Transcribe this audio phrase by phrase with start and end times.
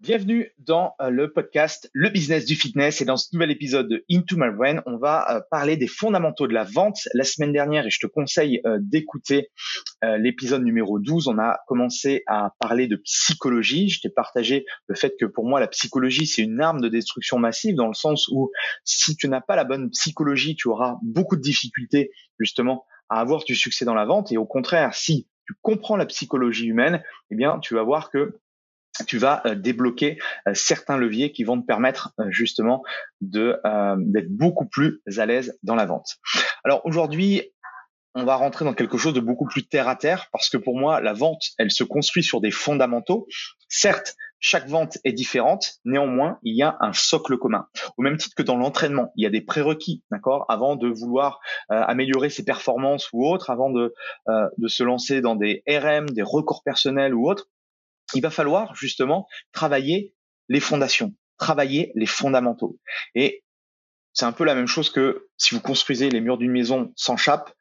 [0.00, 4.02] Bienvenue dans euh, le podcast Le business du fitness et dans ce nouvel épisode de
[4.10, 6.96] Into My Brain, on va euh, parler des fondamentaux de la vente.
[7.12, 9.50] La semaine dernière, et je te conseille euh, d'écouter
[10.02, 13.90] l'épisode numéro 12, on a commencé à parler de psychologie.
[13.90, 17.38] Je t'ai partagé le fait que pour moi, la psychologie, c'est une arme de destruction
[17.38, 18.50] massive dans le sens où
[18.84, 23.44] si tu n'as pas la bonne psychologie, tu auras beaucoup de difficultés justement à avoir
[23.44, 27.36] du succès dans la vente et au contraire, si tu comprends la psychologie humaine, eh
[27.36, 28.40] bien, tu vas voir que
[29.06, 32.82] tu vas euh, débloquer euh, certains leviers qui vont te permettre euh, justement
[33.20, 36.16] d'être beaucoup plus à l'aise dans la vente.
[36.64, 37.42] Alors aujourd'hui,
[38.14, 40.76] on va rentrer dans quelque chose de beaucoup plus terre à terre parce que pour
[40.76, 43.26] moi, la vente, elle se construit sur des fondamentaux.
[43.68, 47.68] Certes, chaque vente est différente, néanmoins, il y a un socle commun.
[47.98, 51.40] Au même titre que dans l'entraînement, il y a des prérequis, d'accord, avant de vouloir
[51.68, 53.94] améliorer ses performances ou autres, avant de,
[54.26, 57.46] de se lancer dans des RM, des records personnels ou autres
[58.14, 60.14] il va falloir justement travailler
[60.48, 62.78] les fondations, travailler les fondamentaux.
[63.14, 63.44] Et
[64.12, 67.16] c'est un peu la même chose que si vous construisez les murs d'une maison sans
[67.16, 67.52] chape,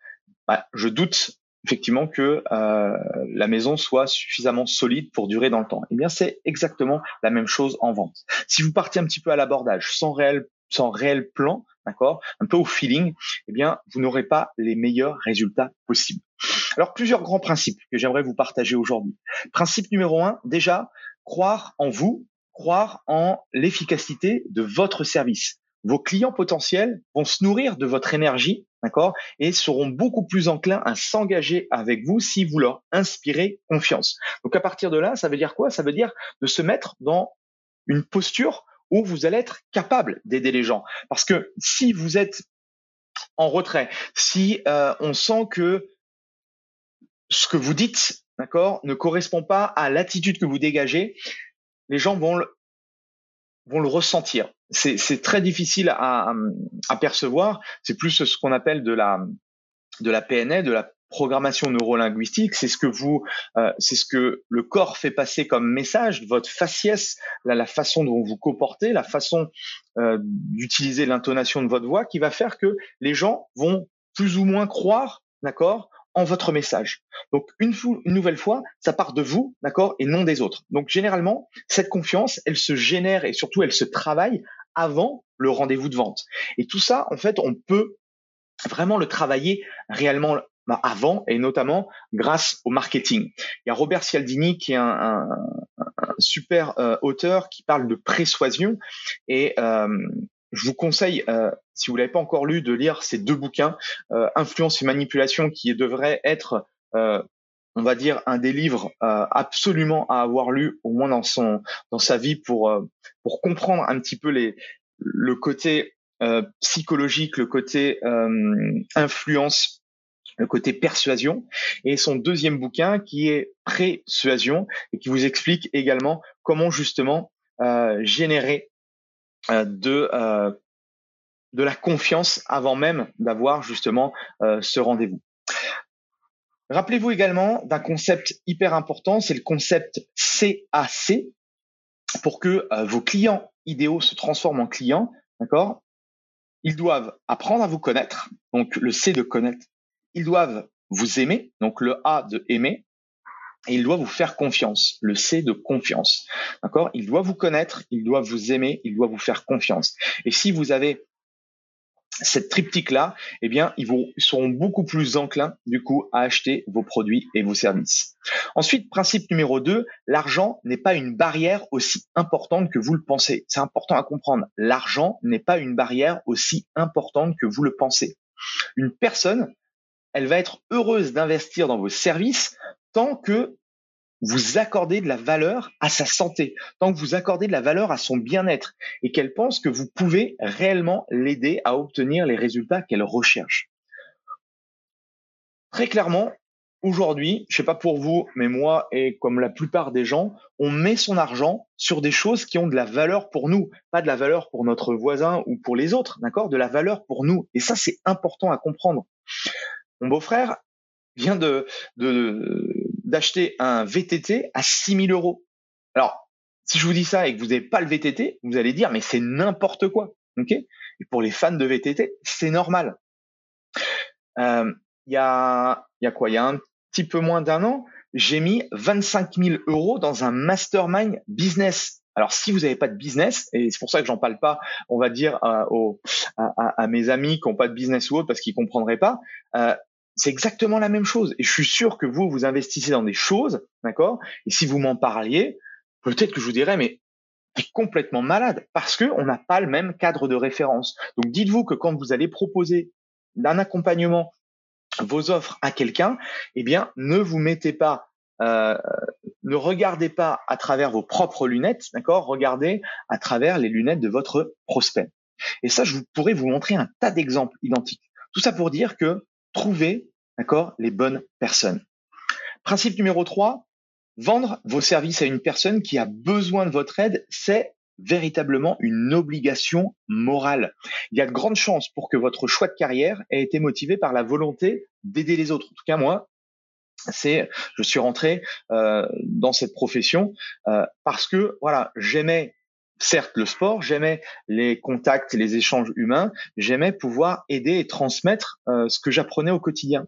[0.47, 1.31] bah, je doute
[1.65, 2.97] effectivement que euh,
[3.33, 5.81] la maison soit suffisamment solide pour durer dans le temps.
[5.91, 8.15] Eh bien, c'est exactement la même chose en vente.
[8.47, 12.45] Si vous partez un petit peu à l'abordage, sans réel, sans réel plan, d'accord, un
[12.45, 13.13] peu au feeling,
[13.47, 16.21] eh bien, vous n'aurez pas les meilleurs résultats possibles.
[16.77, 19.15] Alors, plusieurs grands principes que j'aimerais vous partager aujourd'hui.
[19.53, 20.89] Principe numéro un, déjà,
[21.23, 25.59] croire en vous, croire en l'efficacité de votre service.
[25.83, 30.81] Vos clients potentiels vont se nourrir de votre énergie, d'accord, et seront beaucoup plus enclins
[30.85, 34.17] à s'engager avec vous si vous leur inspirez confiance.
[34.43, 35.69] Donc à partir de là, ça veut dire quoi?
[35.69, 36.11] Ça veut dire
[36.41, 37.31] de se mettre dans
[37.87, 40.83] une posture où vous allez être capable d'aider les gens.
[41.07, 42.41] Parce que si vous êtes
[43.37, 45.87] en retrait, si euh, on sent que
[47.29, 51.15] ce que vous dites, d'accord, ne correspond pas à l'attitude que vous dégagez,
[51.89, 52.47] les gens vont le,
[53.67, 54.51] vont le ressentir.
[54.71, 56.31] C'est très difficile à,
[56.89, 57.59] à, percevoir.
[57.81, 59.19] C'est plus ce qu'on appelle de la
[59.99, 63.23] de la PNL, de la programmation neurolinguistique, c'est ce que vous,
[63.57, 68.03] euh, c'est ce que le corps fait passer comme message, votre faciès, la, la façon
[68.03, 69.47] dont vous comportez, la façon
[69.97, 74.45] euh, d'utiliser l'intonation de votre voix, qui va faire que les gens vont plus ou
[74.45, 77.03] moins croire, d'accord, en votre message.
[77.31, 77.73] Donc une,
[78.05, 80.63] une nouvelle fois, ça part de vous, d'accord, et non des autres.
[80.69, 84.41] Donc généralement, cette confiance, elle se génère et surtout elle se travaille
[84.75, 86.23] avant le rendez-vous de vente.
[86.57, 87.95] Et tout ça, en fait, on peut
[88.69, 90.37] vraiment le travailler réellement
[90.67, 93.31] bah, avant et notamment grâce au marketing.
[93.37, 95.27] Il y a Robert Cialdini qui est un,
[96.19, 98.77] super euh, auteur qui parle de persuasion
[99.27, 99.87] et euh,
[100.51, 103.77] je vous conseille, euh, si vous l'avez pas encore lu, de lire ces deux bouquins,
[104.35, 110.51] Influence et manipulation, qui devrait être, on va dire, un des livres absolument à avoir
[110.51, 111.61] lu au moins dans son
[111.91, 112.71] dans sa vie pour
[113.23, 114.55] pour comprendre un petit peu les
[114.97, 115.93] le côté
[116.59, 117.99] psychologique, le côté
[118.95, 119.79] influence
[120.39, 121.45] le côté persuasion,
[121.83, 127.31] et son deuxième bouquin qui est Présuasion et qui vous explique également comment justement
[127.61, 128.78] euh, générer euh,
[129.51, 130.51] de euh,
[131.53, 135.19] de la confiance avant même d'avoir justement ce rendez-vous.
[136.69, 141.23] Rappelez-vous également d'un concept hyper important, c'est le concept CAC
[142.21, 145.81] pour que vos clients idéaux se transforment en clients, d'accord?
[146.63, 149.65] Ils doivent apprendre à vous connaître, donc le C de connaître.
[150.13, 152.85] Ils doivent vous aimer, donc le A de aimer,
[153.67, 156.25] et ils doivent vous faire confiance, le C de confiance.
[156.63, 156.89] D'accord?
[156.93, 159.95] Ils doivent vous connaître, ils doivent vous aimer, ils doivent vous faire confiance.
[160.25, 161.05] Et si vous avez
[162.21, 166.83] cette triptyque-là, eh bien, ils, vont, seront beaucoup plus enclins, du coup, à acheter vos
[166.83, 168.17] produits et vos services.
[168.55, 173.45] Ensuite, principe numéro 2, l'argent n'est pas une barrière aussi importante que vous le pensez.
[173.47, 174.47] C'est important à comprendre.
[174.57, 178.17] L'argent n'est pas une barrière aussi importante que vous le pensez.
[178.75, 179.53] Une personne,
[180.13, 182.57] elle va être heureuse d'investir dans vos services
[182.93, 183.55] tant que
[184.21, 187.91] vous accordez de la valeur à sa santé, tant que vous accordez de la valeur
[187.91, 192.81] à son bien-être et qu'elle pense que vous pouvez réellement l'aider à obtenir les résultats
[192.81, 193.69] qu'elle recherche.
[195.71, 196.31] Très clairement,
[196.81, 200.71] aujourd'hui, je sais pas pour vous, mais moi et comme la plupart des gens, on
[200.71, 204.07] met son argent sur des choses qui ont de la valeur pour nous, pas de
[204.07, 206.49] la valeur pour notre voisin ou pour les autres, d'accord?
[206.49, 207.47] De la valeur pour nous.
[207.53, 209.05] Et ça, c'est important à comprendre.
[210.01, 210.57] Mon beau-frère
[211.15, 212.73] vient de, de,
[213.09, 215.43] d'acheter un VTT à 6000 euros.
[215.95, 216.29] Alors,
[216.65, 218.91] si je vous dis ça et que vous n'avez pas le VTT, vous allez dire,
[218.91, 220.13] mais c'est n'importe quoi.
[220.37, 220.53] ok?
[221.09, 222.97] Pour les fans de VTT, c'est normal.
[224.37, 224.71] Euh,
[225.07, 226.29] il y, a, quoi?
[226.29, 226.59] Il y a un
[226.91, 232.03] petit peu moins d'un an, j'ai mis 25 000 euros dans un mastermind business.
[232.13, 234.59] Alors, si vous n'avez pas de business, et c'est pour ça que j'en parle pas,
[234.87, 235.93] on va dire euh,
[236.37, 239.19] à, mes amis qui n'ont pas de business ou autre parce qu'ils comprendraient pas,
[239.55, 239.75] euh,
[240.19, 241.33] c'est exactement la même chose.
[241.39, 244.19] Et je suis sûr que vous, vous investissez dans des choses, d'accord?
[244.45, 245.57] Et si vous m'en parliez,
[246.01, 246.99] peut-être que je vous dirais, mais
[247.57, 250.95] es complètement malade parce que on n'a pas le même cadre de référence.
[251.17, 252.91] Donc dites-vous que quand vous allez proposer
[253.35, 254.31] d'un accompagnement
[254.99, 256.17] vos offres à quelqu'un,
[256.55, 258.09] eh bien ne vous mettez pas,
[258.41, 258.77] euh,
[259.43, 262.25] ne regardez pas à travers vos propres lunettes, d'accord?
[262.25, 265.09] Regardez à travers les lunettes de votre prospect.
[265.63, 268.01] Et ça, je pourrais vous montrer un tas d'exemples identiques.
[268.33, 269.25] Tout ça pour dire que
[269.59, 271.83] trouvez d'accord, les bonnes personnes.
[272.63, 273.67] Principe numéro 3,
[274.15, 279.13] vendre vos services à une personne qui a besoin de votre aide, c'est véritablement une
[279.13, 280.73] obligation morale.
[281.11, 283.97] Il y a de grandes chances pour que votre choix de carrière ait été motivé
[283.97, 285.65] par la volonté d'aider les autres.
[285.65, 286.29] En tout cas, moi,
[286.95, 288.41] c'est, je suis rentré
[288.71, 290.33] euh, dans cette profession
[290.69, 292.55] euh, parce que voilà, j'aimais
[292.99, 298.87] certes le sport, j'aimais les contacts, les échanges humains, j'aimais pouvoir aider et transmettre euh,
[298.89, 300.05] ce que j'apprenais au quotidien.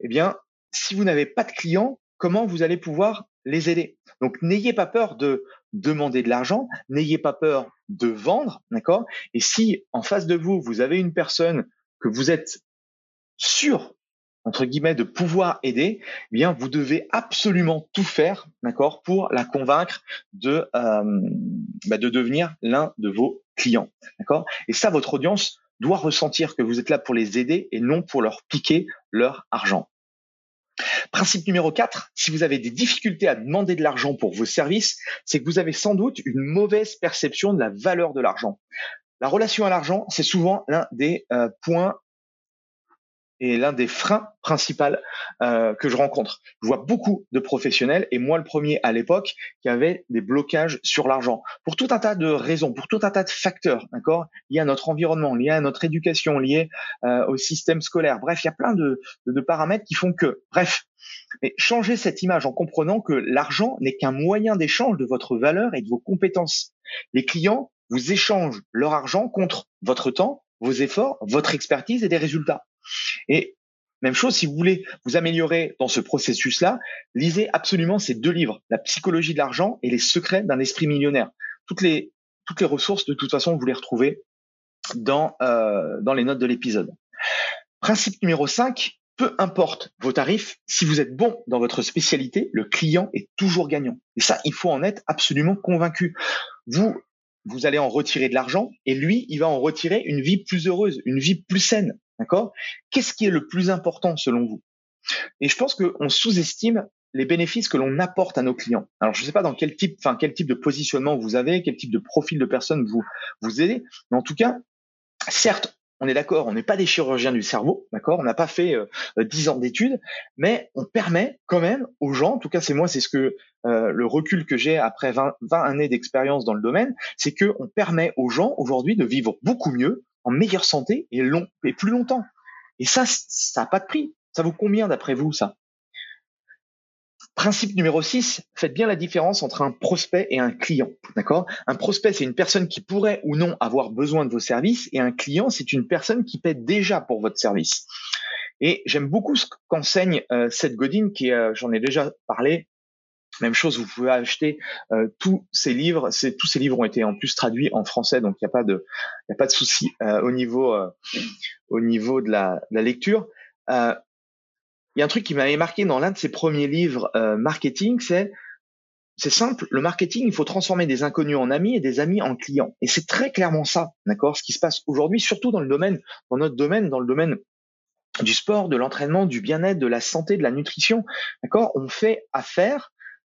[0.00, 0.36] Eh bien,
[0.72, 3.98] si vous n'avez pas de clients, comment vous allez pouvoir les aider?
[4.20, 9.04] Donc, n'ayez pas peur de demander de l'argent, n'ayez pas peur de vendre, d'accord?
[9.34, 11.66] Et si en face de vous, vous avez une personne
[12.00, 12.58] que vous êtes
[13.36, 13.94] sûr
[14.46, 19.44] entre guillemets de pouvoir aider, eh bien vous devez absolument tout faire, d'accord, pour la
[19.44, 20.02] convaincre
[20.32, 21.20] de euh,
[21.86, 24.46] bah, de devenir l'un de vos clients, d'accord.
[24.68, 28.02] Et ça, votre audience doit ressentir que vous êtes là pour les aider et non
[28.02, 29.90] pour leur piquer leur argent.
[31.10, 34.98] Principe numéro 4, si vous avez des difficultés à demander de l'argent pour vos services,
[35.24, 38.60] c'est que vous avez sans doute une mauvaise perception de la valeur de l'argent.
[39.20, 41.94] La relation à l'argent, c'est souvent l'un des euh, points
[43.40, 44.84] est l'un des freins principaux
[45.42, 46.40] euh, que je rencontre.
[46.62, 50.78] Je vois beaucoup de professionnels, et moi le premier à l'époque, qui avait des blocages
[50.82, 51.42] sur l'argent.
[51.64, 54.26] Pour tout un tas de raisons, pour tout un tas de facteurs, d'accord?
[54.50, 56.68] Liés à notre environnement, liés à notre éducation, liés
[57.04, 58.18] euh, au système scolaire.
[58.20, 60.84] Bref, il y a plein de, de, paramètres qui font que, bref,
[61.42, 65.74] mais changer cette image en comprenant que l'argent n'est qu'un moyen d'échange de votre valeur
[65.74, 66.72] et de vos compétences.
[67.12, 72.16] Les clients vous échangent leur argent contre votre temps, vos efforts, votre expertise et des
[72.16, 72.64] résultats.
[73.28, 73.56] Et
[74.02, 76.78] même chose, si vous voulez vous améliorer dans ce processus-là,
[77.14, 81.30] lisez absolument ces deux livres, La psychologie de l'argent et Les secrets d'un esprit millionnaire.
[81.66, 82.12] Toutes les,
[82.60, 84.22] ressources, de toute façon, vous les retrouvez
[84.94, 86.92] dans, euh, dans les notes de l'épisode.
[87.80, 92.64] Principe numéro 5, peu importe vos tarifs, si vous êtes bon dans votre spécialité, le
[92.64, 93.98] client est toujours gagnant.
[94.16, 96.14] Et ça, il faut en être absolument convaincu.
[96.66, 96.94] Vous,
[97.46, 100.66] vous allez en retirer de l'argent et lui, il va en retirer une vie plus
[100.66, 101.98] heureuse, une vie plus saine.
[102.18, 102.52] D'accord?
[102.90, 104.62] Qu'est-ce qui est le plus important selon vous?
[105.40, 108.88] Et je pense qu'on sous-estime les bénéfices que l'on apporte à nos clients.
[109.00, 111.62] Alors, je ne sais pas dans quel type, enfin, quel type de positionnement vous avez,
[111.62, 113.02] quel type de profil de personne vous
[113.40, 114.58] vous aidez, mais en tout cas,
[115.28, 118.18] certes, on est d'accord, on n'est pas des chirurgiens du cerveau, d'accord?
[118.18, 118.86] On n'a pas fait euh,
[119.24, 119.98] dix ans d'études,
[120.36, 123.34] mais on permet quand même aux gens, en tout cas c'est moi, c'est ce que
[123.64, 127.54] euh, le recul que j'ai après 20, 20 années d'expérience dans le domaine, c'est que
[127.58, 131.72] on permet aux gens aujourd'hui de vivre beaucoup mieux, en meilleure santé et long et
[131.72, 132.24] plus longtemps.
[132.78, 134.14] Et ça, ça n'a pas de prix.
[134.34, 135.56] Ça vaut combien d'après vous ça?
[137.36, 140.90] Principe numéro 6, faites bien la différence entre un prospect et un client.
[141.16, 141.46] D'accord?
[141.66, 145.00] Un prospect, c'est une personne qui pourrait ou non avoir besoin de vos services et
[145.00, 147.86] un client, c'est une personne qui paie déjà pour votre service.
[148.60, 152.68] Et j'aime beaucoup ce qu'enseigne euh, Seth Godin, qui, euh, j'en ai déjà parlé,
[153.40, 154.58] Même chose, vous pouvez acheter
[154.92, 156.10] euh, tous ces livres.
[156.38, 158.64] tous ces livres ont été en plus traduits en français, donc il n'y a pas
[158.64, 158.84] de,
[159.28, 160.88] il a pas de souci euh, au niveau, euh,
[161.68, 163.26] au niveau de la, de la lecture.
[163.68, 168.00] Il y a un truc qui m'avait marqué dans l'un de ses premiers livres marketing,
[168.00, 168.32] c'est
[169.18, 172.36] c'est simple, le marketing, il faut transformer des inconnus en amis et des amis en
[172.36, 172.76] clients.
[172.82, 176.00] Et c'est très clairement ça, d'accord, ce qui se passe aujourd'hui, surtout dans le domaine,
[176.30, 177.36] dans notre domaine, dans le domaine
[178.22, 181.04] du sport, de l'entraînement, du bien-être, de la santé, de la nutrition,
[181.42, 181.72] d'accord.
[181.74, 182.92] On fait affaire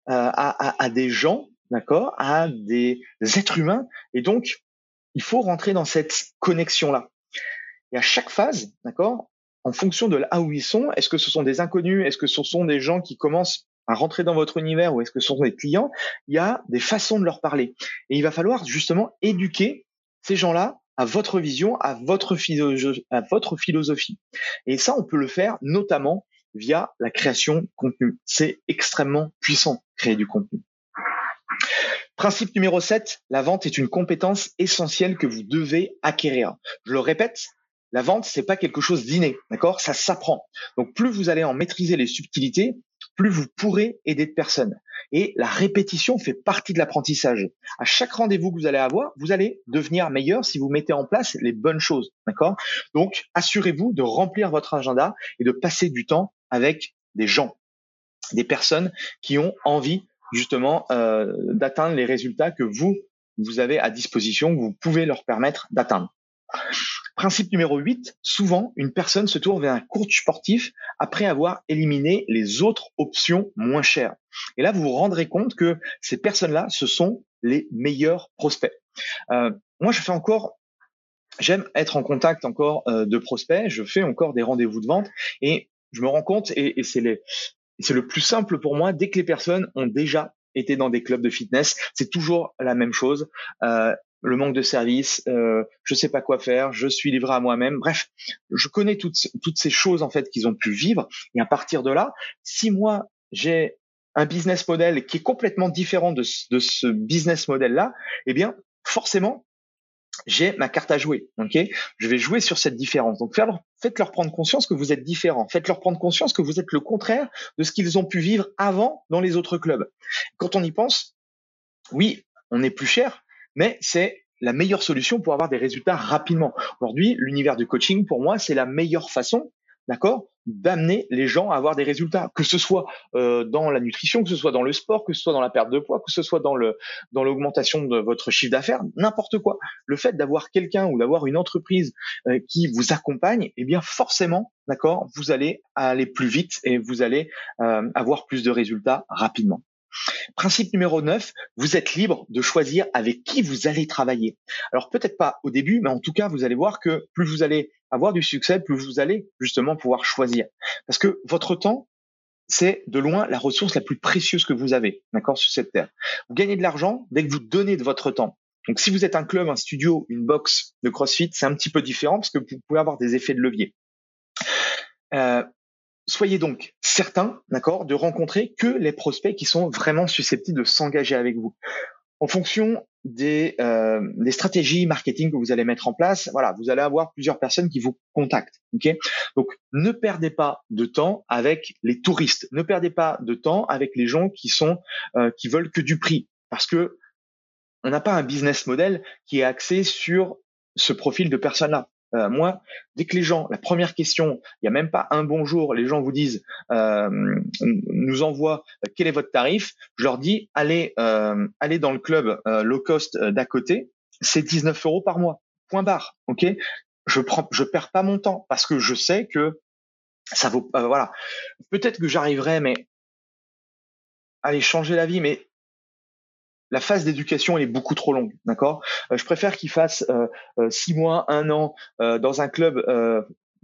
[0.08, 4.62] euh, à, à, des gens, d'accord, à des êtres humains, et donc
[5.14, 7.08] il faut rentrer dans cette connexion-là.
[7.92, 9.30] Et à chaque phase, d'accord,
[9.64, 12.26] en fonction de là où ils sont, est-ce que ce sont des inconnus, est-ce que
[12.26, 15.28] ce sont des gens qui commencent à rentrer dans votre univers ou est-ce que ce
[15.28, 15.90] sont des clients,
[16.28, 17.74] il y a des façons de leur parler.
[18.10, 19.86] Et il va falloir justement éduquer
[20.22, 22.36] ces gens-là à votre vision, à votre,
[23.10, 24.18] à votre philosophie.
[24.66, 28.18] Et ça, on peut le faire notamment via la création de contenu.
[28.24, 30.60] C'est extrêmement puissant, créer du contenu.
[32.16, 36.54] Principe numéro 7, la vente est une compétence essentielle que vous devez acquérir.
[36.84, 37.46] Je le répète,
[37.92, 39.80] la vente, c'est pas quelque chose d'inné, d'accord?
[39.80, 40.44] Ça s'apprend.
[40.76, 42.74] Donc plus vous allez en maîtriser les subtilités,
[43.16, 44.74] plus vous pourrez aider de personnes.
[45.12, 47.48] Et la répétition fait partie de l'apprentissage.
[47.78, 51.06] À chaque rendez-vous que vous allez avoir, vous allez devenir meilleur si vous mettez en
[51.06, 52.56] place les bonnes choses, d'accord?
[52.94, 57.56] Donc assurez-vous de remplir votre agenda et de passer du temps avec des gens,
[58.32, 60.02] des personnes qui ont envie
[60.32, 62.96] justement euh, d'atteindre les résultats que vous
[63.38, 66.14] vous avez à disposition, que vous pouvez leur permettre d'atteindre.
[67.14, 72.24] Principe numéro 8, souvent une personne se tourne vers un coach sportif après avoir éliminé
[72.28, 74.14] les autres options moins chères.
[74.56, 78.72] Et là, vous vous rendrez compte que ces personnes-là, ce sont les meilleurs prospects.
[79.30, 79.50] Euh,
[79.80, 80.58] moi, je fais encore
[81.38, 85.08] j'aime être en contact encore euh, de prospects, je fais encore des rendez-vous de vente
[85.40, 89.24] et je me rends compte, et, c'est le plus simple pour moi, dès que les
[89.24, 93.28] personnes ont déjà été dans des clubs de fitness, c'est toujours la même chose.
[93.62, 97.40] Euh, le manque de service, euh, je sais pas quoi faire, je suis livré à
[97.40, 97.78] moi-même.
[97.78, 98.08] Bref,
[98.50, 101.08] je connais toutes, toutes ces choses en fait qu'ils ont pu vivre.
[101.34, 103.76] Et à partir de là, si moi j'ai
[104.14, 107.92] un business model qui est complètement différent de, de ce business model là,
[108.26, 109.46] eh bien forcément
[110.26, 111.28] j'ai ma carte à jouer.
[111.38, 111.58] Ok,
[111.98, 113.18] je vais jouer sur cette différence.
[113.18, 113.34] Donc
[113.80, 115.46] faites-leur prendre conscience que vous êtes différent.
[115.48, 119.04] Faites-leur prendre conscience que vous êtes le contraire de ce qu'ils ont pu vivre avant
[119.10, 119.88] dans les autres clubs.
[120.36, 121.16] Quand on y pense,
[121.92, 126.54] oui, on est plus cher, mais c'est la meilleure solution pour avoir des résultats rapidement.
[126.80, 129.52] Aujourd'hui, l'univers du coaching, pour moi, c'est la meilleure façon
[129.88, 134.22] d'accord, d'amener les gens à avoir des résultats, que ce soit euh, dans la nutrition,
[134.22, 136.12] que ce soit dans le sport, que ce soit dans la perte de poids, que
[136.12, 136.78] ce soit dans le
[137.12, 139.58] dans l'augmentation de votre chiffre d'affaires, n'importe quoi.
[139.86, 141.92] Le fait d'avoir quelqu'un ou d'avoir une entreprise
[142.26, 147.02] euh, qui vous accompagne, eh bien forcément, d'accord, vous allez aller plus vite et vous
[147.02, 147.30] allez
[147.60, 149.62] euh, avoir plus de résultats rapidement.
[150.36, 154.36] Principe numéro 9, vous êtes libre de choisir avec qui vous allez travailler.
[154.72, 157.42] Alors peut-être pas au début, mais en tout cas, vous allez voir que plus vous
[157.42, 160.46] allez avoir du succès, plus vous allez justement pouvoir choisir.
[160.86, 161.88] Parce que votre temps,
[162.48, 165.88] c'est de loin la ressource la plus précieuse que vous avez, d'accord, sur cette terre.
[166.28, 168.38] Vous gagnez de l'argent dès que vous donnez de votre temps.
[168.66, 171.70] Donc si vous êtes un club, un studio, une box de CrossFit, c'est un petit
[171.70, 173.74] peu différent parce que vous pouvez avoir des effets de levier.
[175.14, 175.42] Euh,
[176.08, 181.14] soyez donc certains, d'accord, de rencontrer que les prospects qui sont vraiment susceptibles de s'engager
[181.14, 181.54] avec vous.
[182.20, 184.00] En fonction des, euh,
[184.30, 187.78] stratégies marketing que vous allez mettre en place, voilà, vous allez avoir plusieurs personnes qui
[187.78, 188.60] vous contactent.
[189.36, 193.92] Donc ne perdez pas de temps avec les touristes, ne perdez pas de temps avec
[193.94, 194.78] les gens qui sont
[195.16, 196.98] euh, qui veulent que du prix, parce que
[197.84, 200.36] on n'a pas un business model qui est axé sur
[200.74, 201.88] ce profil de personnes-là.
[202.14, 202.62] Euh, moi,
[202.96, 205.86] dès que les gens, la première question, il n'y a même pas un bonjour, les
[205.86, 207.10] gens vous disent, euh,
[207.60, 211.98] nous envoient euh, quel est votre tarif, je leur dis, allez, euh, allez dans le
[211.98, 216.46] club low cost d'à côté, c'est 19 euros par mois, point barre, ok?
[217.06, 219.60] Je prends, je perds pas mon temps parce que je sais que
[220.32, 221.10] ça vaut, voilà.
[221.70, 222.88] Peut-être que j'arriverai, mais
[224.42, 225.47] allez changer la vie, mais
[226.70, 228.82] la phase d'éducation elle est beaucoup trop longue, d'accord?
[229.12, 230.26] Euh, Je préfère qu'ils fassent euh,
[230.58, 232.84] euh, six mois, un an dans un club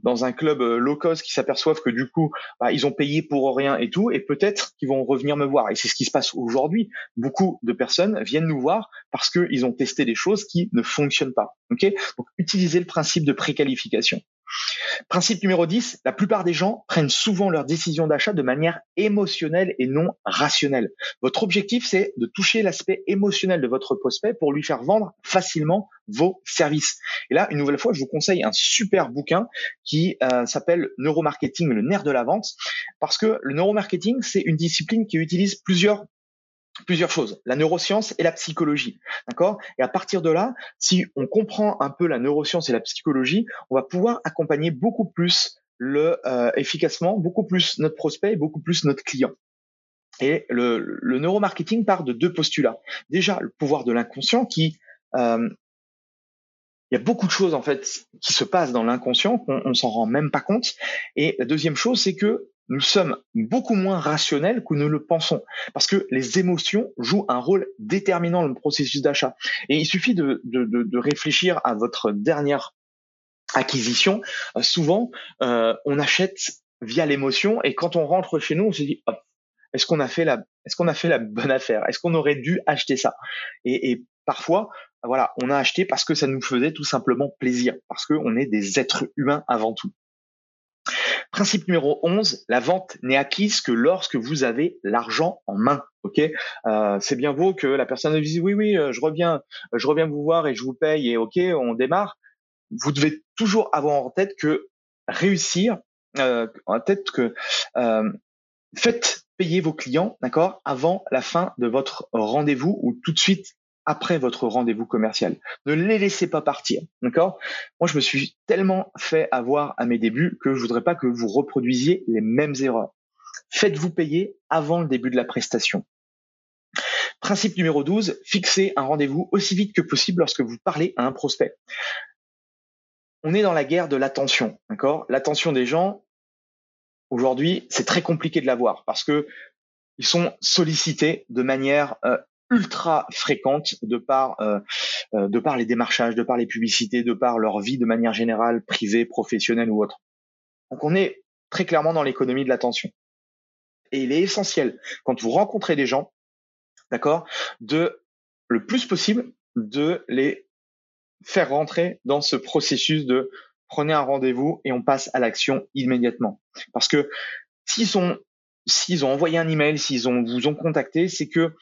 [0.03, 2.31] dans un club low cost qui s'aperçoivent que du coup
[2.61, 5.71] bah, ils ont payé pour rien et tout et peut-être qu'ils vont revenir me voir.
[5.71, 6.91] Et c'est ce qui se passe aujourd'hui.
[7.17, 11.33] Beaucoup de personnes viennent nous voir parce qu'ils ont testé des choses qui ne fonctionnent
[11.33, 11.93] pas ok?
[12.19, 14.21] Donc utilisez le principe de préqualification
[15.09, 19.75] Principe numéro 10, la plupart des gens prennent souvent leurs décisions d'achat de manière émotionnelle
[19.79, 20.91] et non rationnelle.
[21.23, 25.89] Votre objectif, c'est de toucher l'aspect émotionnel de votre prospect pour lui faire vendre facilement
[26.09, 26.99] vos services.
[27.31, 29.47] Et là, une nouvelle fois, je vous conseille un super bouquin
[29.85, 32.47] qui euh, s'appelle Neuromarketing, le nerf de la vente,
[33.01, 36.05] parce que le neuromarketing, c'est une discipline qui utilise plusieurs
[36.87, 39.59] plusieurs choses, la neuroscience et la psychologie, d'accord?
[39.79, 43.47] Et à partir de là, si on comprend un peu la neuroscience et la psychologie,
[43.71, 48.61] on va pouvoir accompagner beaucoup plus le euh, efficacement, beaucoup plus notre prospect et beaucoup
[48.61, 49.31] plus notre client.
[50.21, 52.79] Et le, le neuromarketing part de deux postulats.
[53.11, 54.79] Déjà, le pouvoir de l'inconscient qui
[55.17, 55.49] euh,
[56.91, 59.75] il y a beaucoup de choses en fait qui se passent dans l'inconscient qu'on on,
[59.75, 60.75] s'en rend même pas compte.
[61.17, 65.45] Et la deuxième chose, c'est que nous sommes beaucoup moins rationnels que nous le pensons,
[65.73, 69.37] parce que les émotions jouent un rôle déterminant dans le processus d'achat.
[69.69, 72.75] Et il suffit de, de, de, réfléchir à votre dernière
[73.55, 74.23] acquisition.
[74.57, 75.11] Euh, souvent,
[75.43, 76.39] euh, on achète
[76.81, 79.03] via l'émotion, et quand on rentre chez nous, on se dit
[79.73, 81.87] est-ce qu'on a fait la est-ce qu'on a fait la bonne affaire?
[81.89, 83.15] Est-ce qu'on aurait dû acheter ça?
[83.65, 84.71] Et, et, parfois,
[85.03, 88.47] voilà, on a acheté parce que ça nous faisait tout simplement plaisir, parce qu'on est
[88.47, 89.91] des êtres humains avant tout.
[91.35, 95.83] Principe numéro 11, la vente n'est acquise que lorsque vous avez l'argent en main.
[96.05, 99.79] Ok, euh, c'est bien beau que la personne dise oui oui, euh, je reviens, euh,
[99.79, 102.19] je reviens vous voir et je vous paye et ok, on démarre.
[102.71, 104.69] Vous devez toujours avoir en tête que
[105.09, 105.79] réussir,
[106.17, 107.35] en tête que
[108.77, 113.57] faites payer vos clients, d'accord, avant la fin de votre rendez-vous ou tout de suite
[113.87, 115.37] après votre rendez-vous commercial.
[115.67, 117.39] Ne les laissez pas partir, d'accord?
[117.81, 121.07] Moi, je me suis tellement fait avoir à mes débuts que je voudrais pas que
[121.07, 122.95] vous reproduisiez les mêmes erreurs.
[123.51, 125.85] Faites-vous payer avant le début de la prestation.
[127.21, 131.13] Principe numéro 12, fixez un rendez-vous aussi vite que possible lorsque vous parlez à un
[131.13, 131.55] prospect.
[133.23, 135.07] On est dans la guerre de l'attention, d'accord?
[135.09, 136.05] L'attention des gens,
[137.11, 139.27] aujourd'hui, c'est très compliqué de l'avoir parce que
[139.97, 142.19] ils sont sollicités de manière euh,
[142.51, 144.61] ultra fréquente de par euh,
[145.15, 148.13] euh, de par les démarchages, de par les publicités, de par leur vie de manière
[148.13, 150.01] générale, privée, professionnelle ou autre.
[150.71, 152.91] Donc on est très clairement dans l'économie de l'attention.
[153.93, 156.13] Et il est essentiel quand vous rencontrez des gens,
[156.91, 157.27] d'accord,
[157.61, 158.03] de
[158.49, 160.47] le plus possible de les
[161.25, 163.31] faire rentrer dans ce processus de
[163.69, 166.41] prenez un rendez-vous et on passe à l'action immédiatement.
[166.73, 167.09] Parce que
[167.65, 168.19] s'ils sont
[168.67, 171.55] s'ils ont envoyé un email, s'ils ont vous ont contacté, c'est que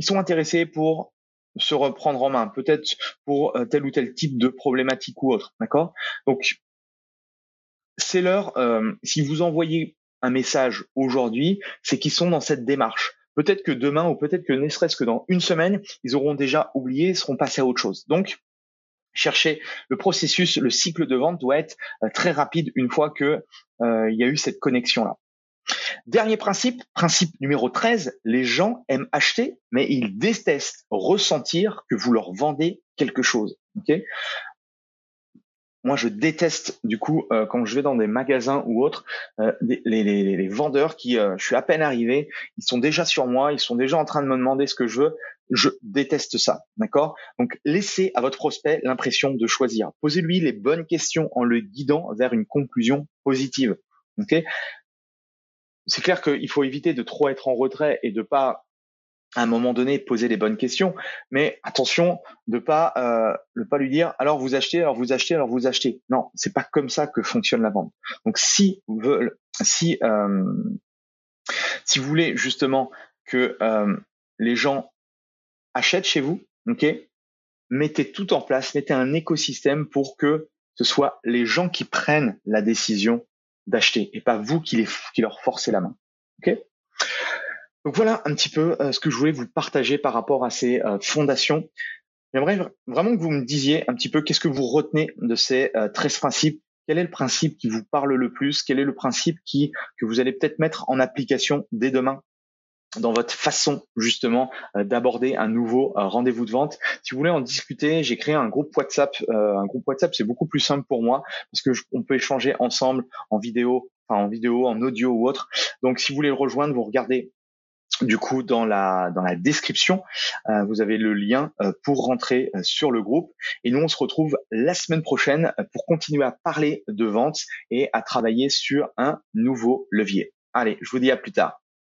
[0.00, 1.12] ils sont intéressés pour
[1.58, 5.54] se reprendre en main, peut-être pour euh, tel ou tel type de problématique ou autre,
[5.60, 5.92] d'accord?
[6.26, 6.62] Donc,
[7.98, 13.12] c'est leur, euh, si vous envoyez un message aujourd'hui, c'est qu'ils sont dans cette démarche.
[13.34, 16.70] Peut-être que demain ou peut-être que ne serait-ce que dans une semaine, ils auront déjà
[16.74, 18.06] oublié, seront passés à autre chose.
[18.06, 18.38] Donc,
[19.12, 23.44] chercher le processus, le cycle de vente doit être euh, très rapide une fois que
[23.82, 25.16] il y a eu cette connexion là.
[26.06, 32.12] Dernier principe, principe numéro 13, les gens aiment acheter, mais ils détestent ressentir que vous
[32.12, 33.56] leur vendez quelque chose.
[35.82, 39.04] Moi, je déteste du coup euh, quand je vais dans des magasins ou autres,
[39.40, 43.52] euh, les, vendeurs qui, euh, je suis à peine arrivé, ils sont déjà sur moi,
[43.52, 45.16] ils sont déjà en train de me demander ce que je veux.
[45.50, 47.16] Je déteste ça, d'accord?
[47.38, 49.90] Donc, laissez à votre prospect l'impression de choisir.
[50.00, 53.76] Posez-lui les bonnes questions en le guidant vers une conclusion positive.
[55.90, 58.64] C'est clair qu'il faut éviter de trop être en retrait et de pas
[59.36, 60.94] à un moment donné poser les bonnes questions,
[61.30, 65.48] mais attention de pas euh, pas lui dire alors vous achetez, alors vous achetez, alors
[65.48, 66.02] vous achetez.
[66.08, 67.92] Non, c'est pas comme ça que fonctionne la vente.
[68.26, 70.44] Donc si vous veulent, si euh,
[71.84, 72.90] si vous voulez justement
[73.24, 73.96] que euh,
[74.38, 74.92] les gens
[75.74, 76.86] achètent chez vous, ok,
[77.68, 82.40] mettez tout en place, mettez un écosystème pour que ce soit les gens qui prennent
[82.46, 83.24] la décision
[83.70, 85.96] d'acheter et pas vous qui, les, qui leur forcez la main.
[87.84, 90.50] Donc voilà un petit peu euh, ce que je voulais vous partager par rapport à
[90.50, 91.68] ces euh, fondations.
[92.34, 95.72] J'aimerais vraiment que vous me disiez un petit peu qu'est-ce que vous retenez de ces
[95.94, 96.62] 13 euh, principes.
[96.86, 98.62] Quel est le principe qui vous parle le plus?
[98.62, 102.20] Quel est le principe qui que vous allez peut-être mettre en application dès demain?
[102.98, 106.78] Dans votre façon justement euh, d'aborder un nouveau euh, rendez-vous de vente.
[107.02, 109.14] Si vous voulez en discuter, j'ai créé un groupe WhatsApp.
[109.28, 111.22] Euh, un groupe WhatsApp, c'est beaucoup plus simple pour moi
[111.52, 115.48] parce que on peut échanger ensemble en vidéo, enfin en vidéo, en audio ou autre.
[115.82, 117.32] Donc, si vous voulez le rejoindre, vous regardez
[118.02, 120.02] du coup dans la dans la description,
[120.66, 123.30] vous avez le lien pour rentrer sur le groupe.
[123.62, 127.90] Et nous, on se retrouve la semaine prochaine pour continuer à parler de vente et
[127.92, 130.32] à travailler sur un nouveau levier.
[130.54, 131.60] Allez, je vous dis à plus tard.